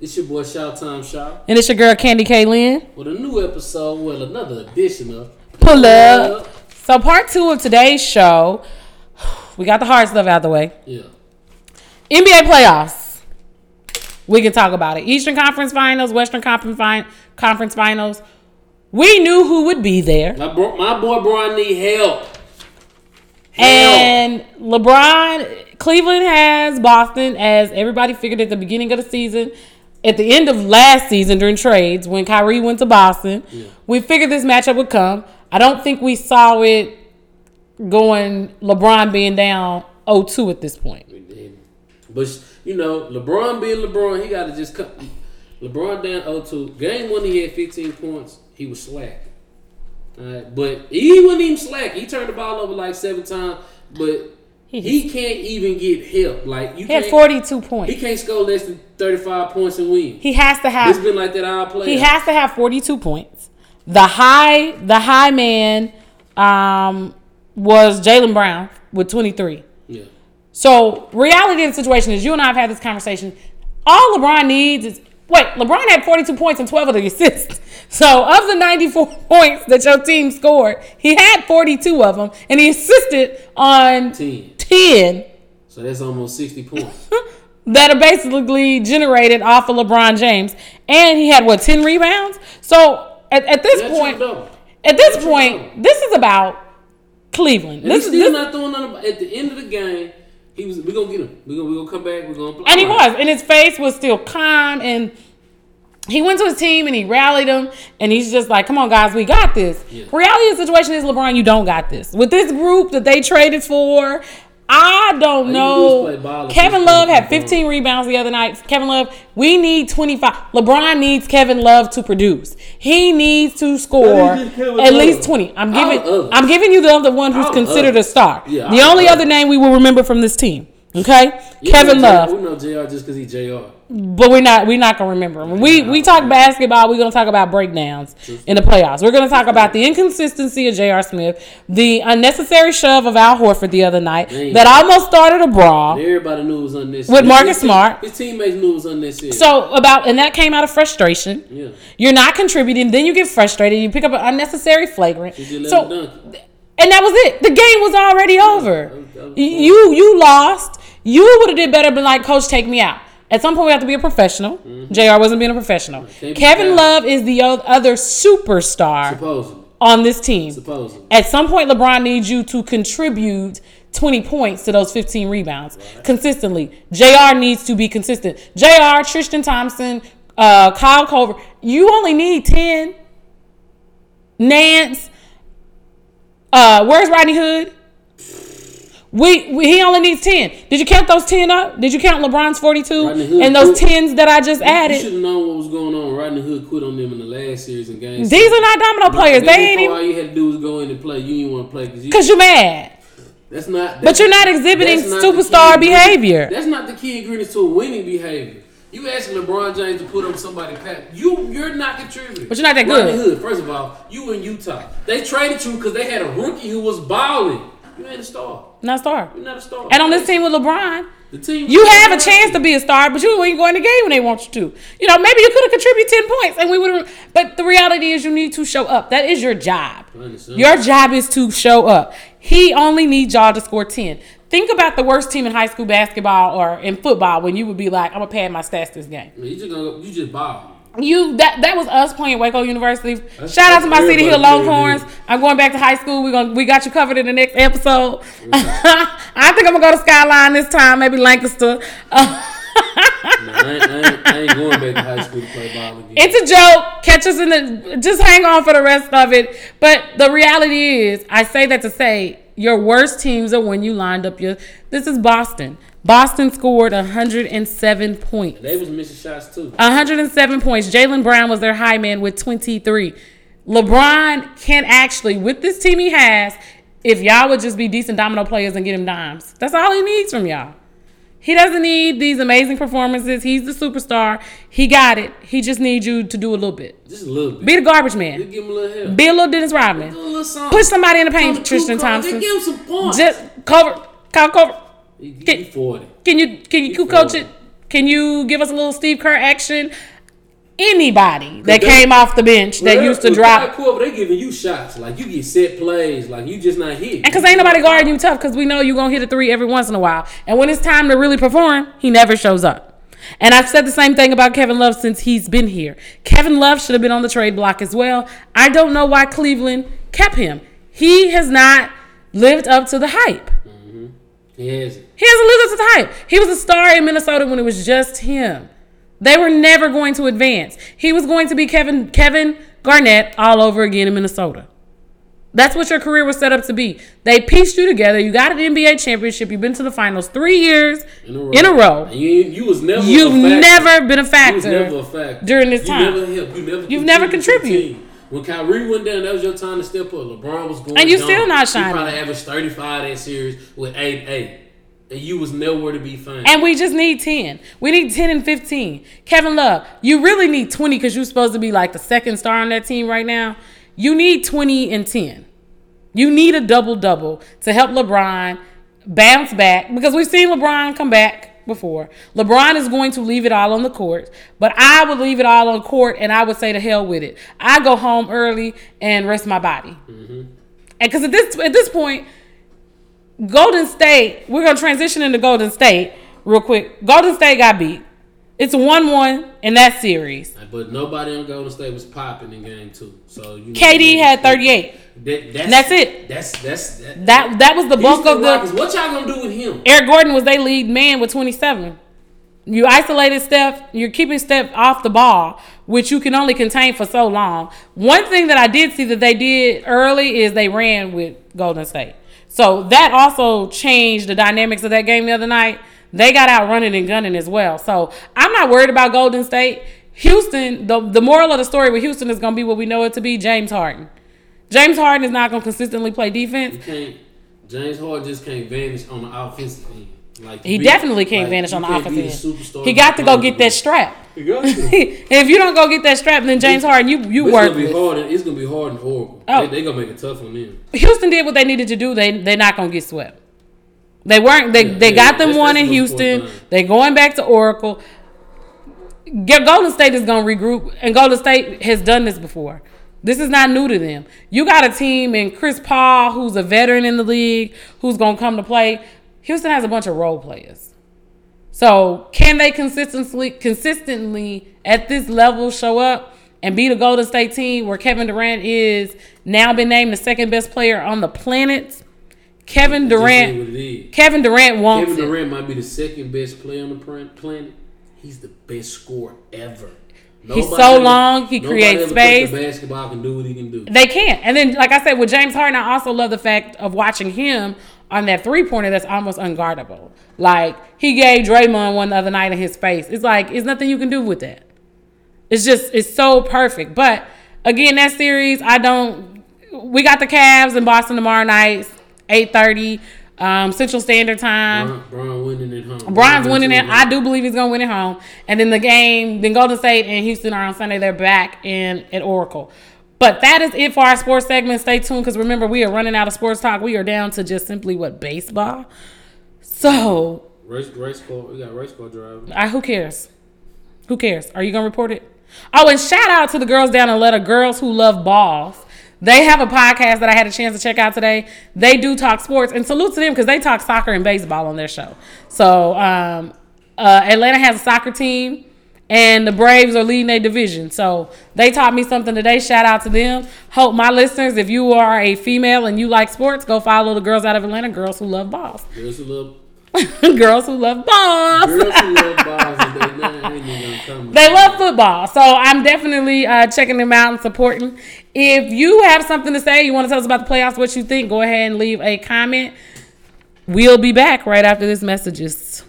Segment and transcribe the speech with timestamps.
[0.00, 2.44] It's your boy Shout Time Shop And it's your girl Candy K.
[2.46, 2.86] Lynn.
[2.96, 5.30] with a new episode, well, another edition of
[5.60, 6.48] Pull up.
[6.72, 8.62] So part two of today's show,
[9.56, 10.72] we got the hard stuff out the way.
[10.86, 11.02] Yeah.
[12.10, 13.20] NBA playoffs.
[14.26, 15.04] We can talk about it.
[15.04, 17.04] Eastern Conference Finals, Western Conference, fin-
[17.36, 18.22] Conference Finals.
[18.90, 20.34] We knew who would be there.
[20.36, 22.22] My, bro, my boy Brian need help.
[23.52, 23.60] Help.
[23.60, 29.52] And LeBron, Cleveland has Boston, as everybody figured at the beginning of the season.
[30.02, 33.42] At the end of last season during trades, when Kyrie went to Boston,
[33.86, 35.24] we figured this matchup would come.
[35.52, 36.96] I don't think we saw it
[37.88, 41.06] going LeBron being down 0-2 at this point.
[42.12, 44.90] But you know, LeBron being LeBron, he got to just come.
[45.62, 46.78] LeBron down 0-2.
[46.78, 48.38] Game one, he had 15 points.
[48.54, 49.24] He was slack.
[50.18, 51.92] All right, but he wasn't even slack.
[51.92, 53.58] He turned the ball over like seven times,
[53.92, 54.36] but
[54.70, 56.46] he can't even get help.
[56.46, 57.10] Like you He had can't.
[57.10, 60.18] 42 He can't score less than 35 points and win.
[60.20, 60.90] He has to have.
[60.94, 61.86] It's been like that all playoffs.
[61.86, 63.50] he has to have 42 points.
[63.86, 65.92] The high the high man
[66.36, 67.14] um,
[67.56, 69.64] was Jaylen Brown with 23.
[69.88, 70.02] Yeah.
[70.52, 73.36] So reality of the situation is you and I have had this conversation.
[73.86, 77.60] All LeBron needs is wait, LeBron had 42 points and 12 of the assists.
[77.92, 82.60] So of the 94 points that your team scored, he had 42 of them and
[82.60, 84.52] he assisted on 10.
[84.70, 85.24] 10
[85.68, 87.10] So that's almost 60 points.
[87.66, 90.54] that are basically generated off of LeBron James.
[90.88, 92.38] And he had what, 10 rebounds?
[92.60, 94.20] So at, at this That's point,
[94.84, 96.56] at this That's point, this is about
[97.32, 97.82] Cleveland.
[97.82, 99.06] And This he's is still this, not throwing.
[99.06, 100.12] At the end of the game,
[100.54, 100.78] he was.
[100.80, 101.42] We're gonna get him.
[101.46, 102.28] We gonna we gonna come back.
[102.28, 102.64] We're gonna play.
[102.66, 104.80] And he was, and his face was still calm.
[104.80, 105.12] And
[106.08, 107.70] he went to his team and he rallied them.
[108.00, 110.06] And he's just like, "Come on, guys, we got this." Yeah.
[110.12, 113.20] Reality of the situation is, LeBron, you don't got this with this group that they
[113.20, 114.22] traded for.
[114.72, 116.04] I don't know.
[116.04, 117.28] do is play ball and Kevin Love had LeBron.
[117.28, 118.62] 15 rebounds the other night.
[118.68, 120.32] Kevin Love, we need 25.
[120.52, 122.56] LeBron needs Kevin Love to produce.
[122.78, 124.94] He needs to score at Love?
[124.94, 125.54] least 20.
[125.56, 126.28] I'm giving.
[126.32, 128.44] I'm giving you the other one who's All considered a star.
[128.46, 130.68] Yeah, the all only other name we will remember from this team.
[130.94, 131.40] Okay?
[131.64, 132.30] Kevin Love.
[132.30, 132.86] J- We know J.R.
[132.86, 133.62] just because he J.R.
[133.92, 135.44] But we're not we're not gonna remember.
[135.46, 138.14] When we we talk basketball, we're gonna talk about breakdowns
[138.46, 139.02] in the playoffs.
[139.02, 141.02] We're gonna talk about the inconsistency of J.R.
[141.02, 144.52] Smith, the unnecessary shove of Al Horford the other night Man.
[144.54, 145.96] that almost started a brawl.
[145.98, 147.20] Everybody knew it was unnecessary.
[147.20, 148.00] With Marcus His Smart.
[148.04, 149.32] His teammates knew it was unnecessary.
[149.32, 151.44] So about and that came out of frustration.
[151.50, 151.68] yeah.
[151.98, 155.34] You're not contributing, then you get frustrated, you pick up an unnecessary flagrant.
[155.36, 156.34] He just let So him
[156.78, 157.42] and that was it.
[157.42, 158.86] The game was already over.
[158.88, 160.79] that was- that was You you lost.
[161.04, 163.00] You would have did better, but like, coach, take me out.
[163.30, 164.58] At some point, we have to be a professional.
[164.90, 165.18] J.R.
[165.18, 166.02] wasn't being a professional.
[166.02, 166.32] Mm-hmm.
[166.34, 166.74] Kevin.
[166.74, 169.64] Love is the other superstar Supposedly.
[169.80, 170.50] on this team.
[170.50, 171.06] Supposedly.
[171.10, 173.60] At some point, LeBron needs you to contribute
[173.92, 176.82] 20 points to those 15 rebounds consistently.
[176.92, 178.36] JR needs to be consistent.
[178.56, 180.02] JR, Tristan Thompson,
[180.36, 182.94] uh, Kyle Korver, you only need 10.
[184.40, 185.10] Nance,
[186.52, 187.74] uh, where's Rodney Hood?
[189.12, 190.50] We, we he only needs 10.
[190.70, 191.80] Did you count those 10 up?
[191.80, 193.90] Did you count LeBron's 42 and those quit.
[193.90, 194.94] 10s that I just added?
[194.98, 196.14] You should have known what was going on.
[196.14, 198.30] Rodney Hood quit on them in the last series in games.
[198.30, 199.42] These are not domino players.
[199.42, 201.18] They ain't even All you had to do was go in and play.
[201.18, 202.10] You didn't want to play because you.
[202.10, 202.98] because you're mad.
[203.50, 204.00] That's not.
[204.00, 206.48] But you're not exhibiting not superstar behavior.
[206.48, 208.62] That's not the key ingredient to a winning behavior.
[208.92, 211.12] You asking LeBron James to put up somebody pat.
[211.16, 212.46] You you're not contributing.
[212.48, 213.06] But you're not that good.
[213.06, 213.22] Rodney.
[213.22, 214.88] Hood, first of all, you in Utah.
[215.06, 217.70] They traded you because they had a rookie who was balling.
[217.98, 218.66] You ain't a star.
[218.82, 219.30] Not a star.
[219.34, 219.88] You're not a star.
[219.90, 222.80] And on this team with LeBron, the team you have a chance to be a
[222.80, 224.76] star, but you ain't going to game when they want you to.
[225.00, 227.12] You know, maybe you could have contributed 10 points and we would have.
[227.32, 229.10] But the reality is, you need to show up.
[229.10, 230.06] That is your job.
[230.48, 232.14] Your job is to show up.
[232.38, 234.18] He only needs y'all to score 10.
[234.48, 237.76] Think about the worst team in high school basketball or in football when you would
[237.76, 239.30] be like, I'm going to pad my stats this game.
[239.36, 240.79] You just gonna you just ball.
[240.98, 243.14] You that that was us playing Waco University.
[243.14, 245.02] That's- Shout out to my Cedar Hill Longhorns.
[245.28, 246.22] I'm going back to high school.
[246.24, 248.22] We gonna we got you covered in the next episode.
[248.52, 251.80] I think I'm gonna go to Skyline this time, maybe Lancaster.
[252.10, 255.98] Nah, I, ain't, I, ain't, I ain't going back to high school to play ball
[255.98, 256.12] again.
[256.16, 257.02] it's a joke.
[257.02, 257.96] Catch us in the.
[257.98, 259.56] Just hang on for the rest of it.
[259.78, 263.94] But the reality is, I say that to say your worst teams are when you
[263.94, 264.58] lined up your.
[264.90, 265.78] This is Boston.
[266.04, 268.60] Boston scored 107 points.
[268.60, 269.70] they was missing shots too.
[269.70, 270.90] 107 points.
[270.90, 273.14] Jaylen Brown was their high man with 23.
[273.66, 276.54] LeBron can actually, with this team he has,
[277.02, 280.02] if y'all would just be decent domino players and get him dimes, that's all he
[280.02, 280.74] needs from y'all.
[281.42, 283.42] He doesn't need these amazing performances.
[283.42, 284.42] He's the superstar.
[284.68, 285.32] He got it.
[285.40, 287.08] He just needs you to do a little bit.
[287.08, 287.64] Just a little bit.
[287.64, 288.38] Be the garbage Just man.
[288.50, 289.16] give him a little help.
[289.16, 290.12] Be a little Dennis Rodman.
[290.12, 290.70] Do a little.
[290.70, 291.96] Put somebody in the paint, Tristan.
[291.98, 292.40] Thompson.
[292.40, 293.16] Just give him some points.
[293.16, 294.80] Just cover, cover, cover.
[295.40, 296.06] Get- 40.
[296.24, 297.46] Can you can you coach it?
[297.88, 299.90] Can you give us a little Steve Kerr action?
[300.82, 304.50] Anybody that came off the bench that used to drop Kyle Korver, they giving you
[304.50, 304.96] shots.
[304.98, 306.30] Like you get set plays.
[306.30, 307.16] Like you just not hit.
[307.16, 309.28] And because ain't nobody guarding you tough because we know you're going to hit a
[309.28, 310.26] three every once in a while.
[310.46, 313.02] And when it's time to really perform, he never shows up.
[313.40, 315.98] And I've said the same thing about Kevin Love since he's been here.
[316.24, 318.26] Kevin Love should have been on the trade block as well.
[318.54, 320.62] I don't know why Cleveland kept him.
[320.90, 321.90] He has not
[322.32, 323.50] lived up to the hype.
[323.68, 324.06] Mm-hmm.
[324.56, 325.06] He hasn't.
[325.14, 326.30] He hasn't lived up to the hype.
[326.30, 328.70] He was a star in Minnesota when it was just him.
[329.20, 330.76] They were never going to advance.
[330.96, 334.66] He was going to be Kevin Kevin Garnett all over again in Minnesota.
[335.52, 337.00] That's what your career was set up to be.
[337.24, 338.20] They pieced you together.
[338.20, 339.50] You got an NBA championship.
[339.50, 341.50] You've been to the finals three years In a row.
[341.50, 342.08] in a row.
[342.12, 343.02] You, you was never.
[343.04, 343.60] You've a factor.
[343.60, 344.70] never been a factor.
[344.70, 346.14] never a factor during this you time.
[346.14, 346.56] Never helped.
[346.56, 346.86] You never.
[346.86, 347.96] You've never contributed to the contributed.
[347.96, 348.06] team.
[348.30, 350.12] When Kyrie went down, that was your time to step up.
[350.12, 351.94] LeBron was going, And you still not He shining.
[351.94, 354.59] probably averaged thirty five that series with eight eight,
[355.10, 356.46] and you was nowhere to be found.
[356.46, 357.58] And we just need 10.
[357.80, 359.04] We need 10 and 15.
[359.24, 362.60] Kevin Love, you really need 20 because you're supposed to be like the second star
[362.60, 363.56] on that team right now.
[363.96, 365.46] You need 20 and 10.
[366.14, 368.58] You need a double double to help LeBron
[369.06, 372.08] bounce back because we've seen LeBron come back before.
[372.34, 375.46] LeBron is going to leave it all on the court, but I would leave it
[375.46, 377.36] all on court and I would say to hell with it.
[377.58, 379.96] I go home early and rest my body.
[380.08, 380.40] Mm-hmm.
[381.00, 382.26] And because at this at this point,
[383.46, 386.12] Golden State, we're gonna transition into Golden State
[386.44, 387.04] real quick.
[387.04, 388.02] Golden State got beat.
[388.58, 390.54] It's one one in that series.
[390.70, 393.18] But nobody on Golden State was popping in game two.
[393.26, 394.94] So you know, KD had 38.
[395.24, 396.28] That, that's, That's it.
[396.28, 397.26] That's that's that.
[397.26, 399.82] That that was the bulk of the Rockets, what y'all gonna do with him?
[399.86, 401.98] Eric Gordon was their lead man with 27.
[402.66, 407.06] You isolated Steph, you're keeping Steph off the ball, which you can only contain for
[407.06, 407.72] so long.
[407.94, 411.86] One thing that I did see that they did early is they ran with Golden
[411.86, 412.14] State.
[412.52, 415.80] So that also changed the dynamics of that game the other night.
[416.12, 417.78] They got out running and gunning as well.
[417.78, 419.84] So I'm not worried about Golden State.
[420.14, 422.86] Houston, the, the moral of the story with Houston is going to be what we
[422.86, 424.10] know it to be James Harden.
[424.68, 426.84] James Harden is not going to consistently play defense.
[427.68, 430.08] James Harden just can't vanish on the offensive end.
[430.42, 432.84] Like He be- definitely can't like, vanish on the can't offensive end.
[432.86, 434.16] He got to go get that strap.
[434.34, 434.68] He got to.
[434.70, 437.84] if you don't go get that strap, then James Harden, you you It's gonna be
[437.86, 437.92] work.
[437.94, 438.18] hard.
[438.18, 439.42] and- It's gonna be hard and horrible.
[439.48, 439.66] Oh.
[439.66, 440.78] They, they gonna make it tough on them.
[440.92, 442.14] Houston did what they needed to do.
[442.14, 443.38] They they're not gonna get swept.
[444.24, 444.72] They weren't.
[444.72, 446.48] They Yeah, they yeah, got them that's- one that's in Houston.
[446.70, 448.00] They're going back to Oracle.
[449.46, 452.82] Golden State is gonna regroup, and Golden State has done this before.
[453.22, 454.24] This is not new to them.
[454.48, 458.38] You got a team in Chris Paul, who's a veteran in the league, who's gonna
[458.38, 459.00] come to play.
[459.42, 460.94] Houston has a bunch of role players.
[461.72, 467.52] So can they consistently consistently at this level show up and be the Golden State
[467.52, 472.02] team where Kevin Durant is now been named the second best player on the planet?
[472.66, 474.12] Kevin Durant it.
[474.12, 475.26] Kevin Durant wants Kevin it.
[475.26, 477.72] Durant might be the second best player on the planet.
[478.16, 479.90] He's the best scorer ever.
[480.46, 482.50] He's so ever- long, he creates space.
[482.50, 483.84] basketball can do what he can do.
[483.84, 484.40] They can't.
[484.44, 487.30] And then, like I said, with James Harden, I also love the fact of watching
[487.30, 487.74] him
[488.10, 490.10] on that three pointer that's almost unguardable.
[490.38, 493.06] Like he gave Draymond one the other night in his face.
[493.08, 494.64] It's like it's nothing you can do with that.
[495.48, 496.94] It's just it's so perfect.
[496.94, 497.26] But
[497.64, 499.42] again, that series, I don't.
[499.72, 501.88] We got the Cavs in Boston tomorrow night,
[502.28, 503.00] eight thirty,
[503.38, 505.04] um, Central Standard Time.
[505.10, 506.14] Bron winning at home.
[506.14, 506.84] Brian's winning it.
[506.84, 508.20] I do believe he's gonna win it home.
[508.48, 510.98] And then the game, then Golden State and Houston are on Sunday.
[510.98, 512.70] They're back in at Oracle.
[513.20, 514.80] But that is it for our sports segment.
[514.80, 516.80] Stay tuned because remember we are running out of sports talk.
[516.80, 518.86] We are down to just simply what baseball.
[519.60, 521.38] So Race, race car.
[521.38, 522.46] We got race car driver.
[522.54, 523.28] I, who cares?
[524.08, 524.50] Who cares?
[524.52, 525.22] Are you gonna report it?
[525.74, 528.86] Oh, and shout out to the girls down in Atlanta, girls who love balls.
[529.20, 531.46] They have a podcast that I had a chance to check out today.
[531.76, 534.76] They do talk sports, and salute to them because they talk soccer and baseball on
[534.76, 535.14] their show.
[535.48, 536.54] So um,
[536.96, 538.64] uh, Atlanta has a soccer team,
[539.10, 540.90] and the Braves are leading a division.
[540.90, 542.60] So they taught me something today.
[542.60, 543.46] Shout out to them.
[543.72, 547.20] Hope my listeners, if you are a female and you like sports, go follow the
[547.20, 549.56] girls out of Atlanta, girls who love balls, Girls who love
[550.38, 551.66] girls who love balls.
[551.66, 552.78] girls who love balls.
[552.78, 554.32] They, they ain't even gonna come.
[554.32, 557.98] They love football, so I'm definitely uh, checking them out and supporting.
[558.32, 560.94] If you have something to say, you want to tell us about the playoffs, what
[560.94, 562.74] you think, go ahead and leave a comment.
[563.66, 565.82] We'll be back right after this messages.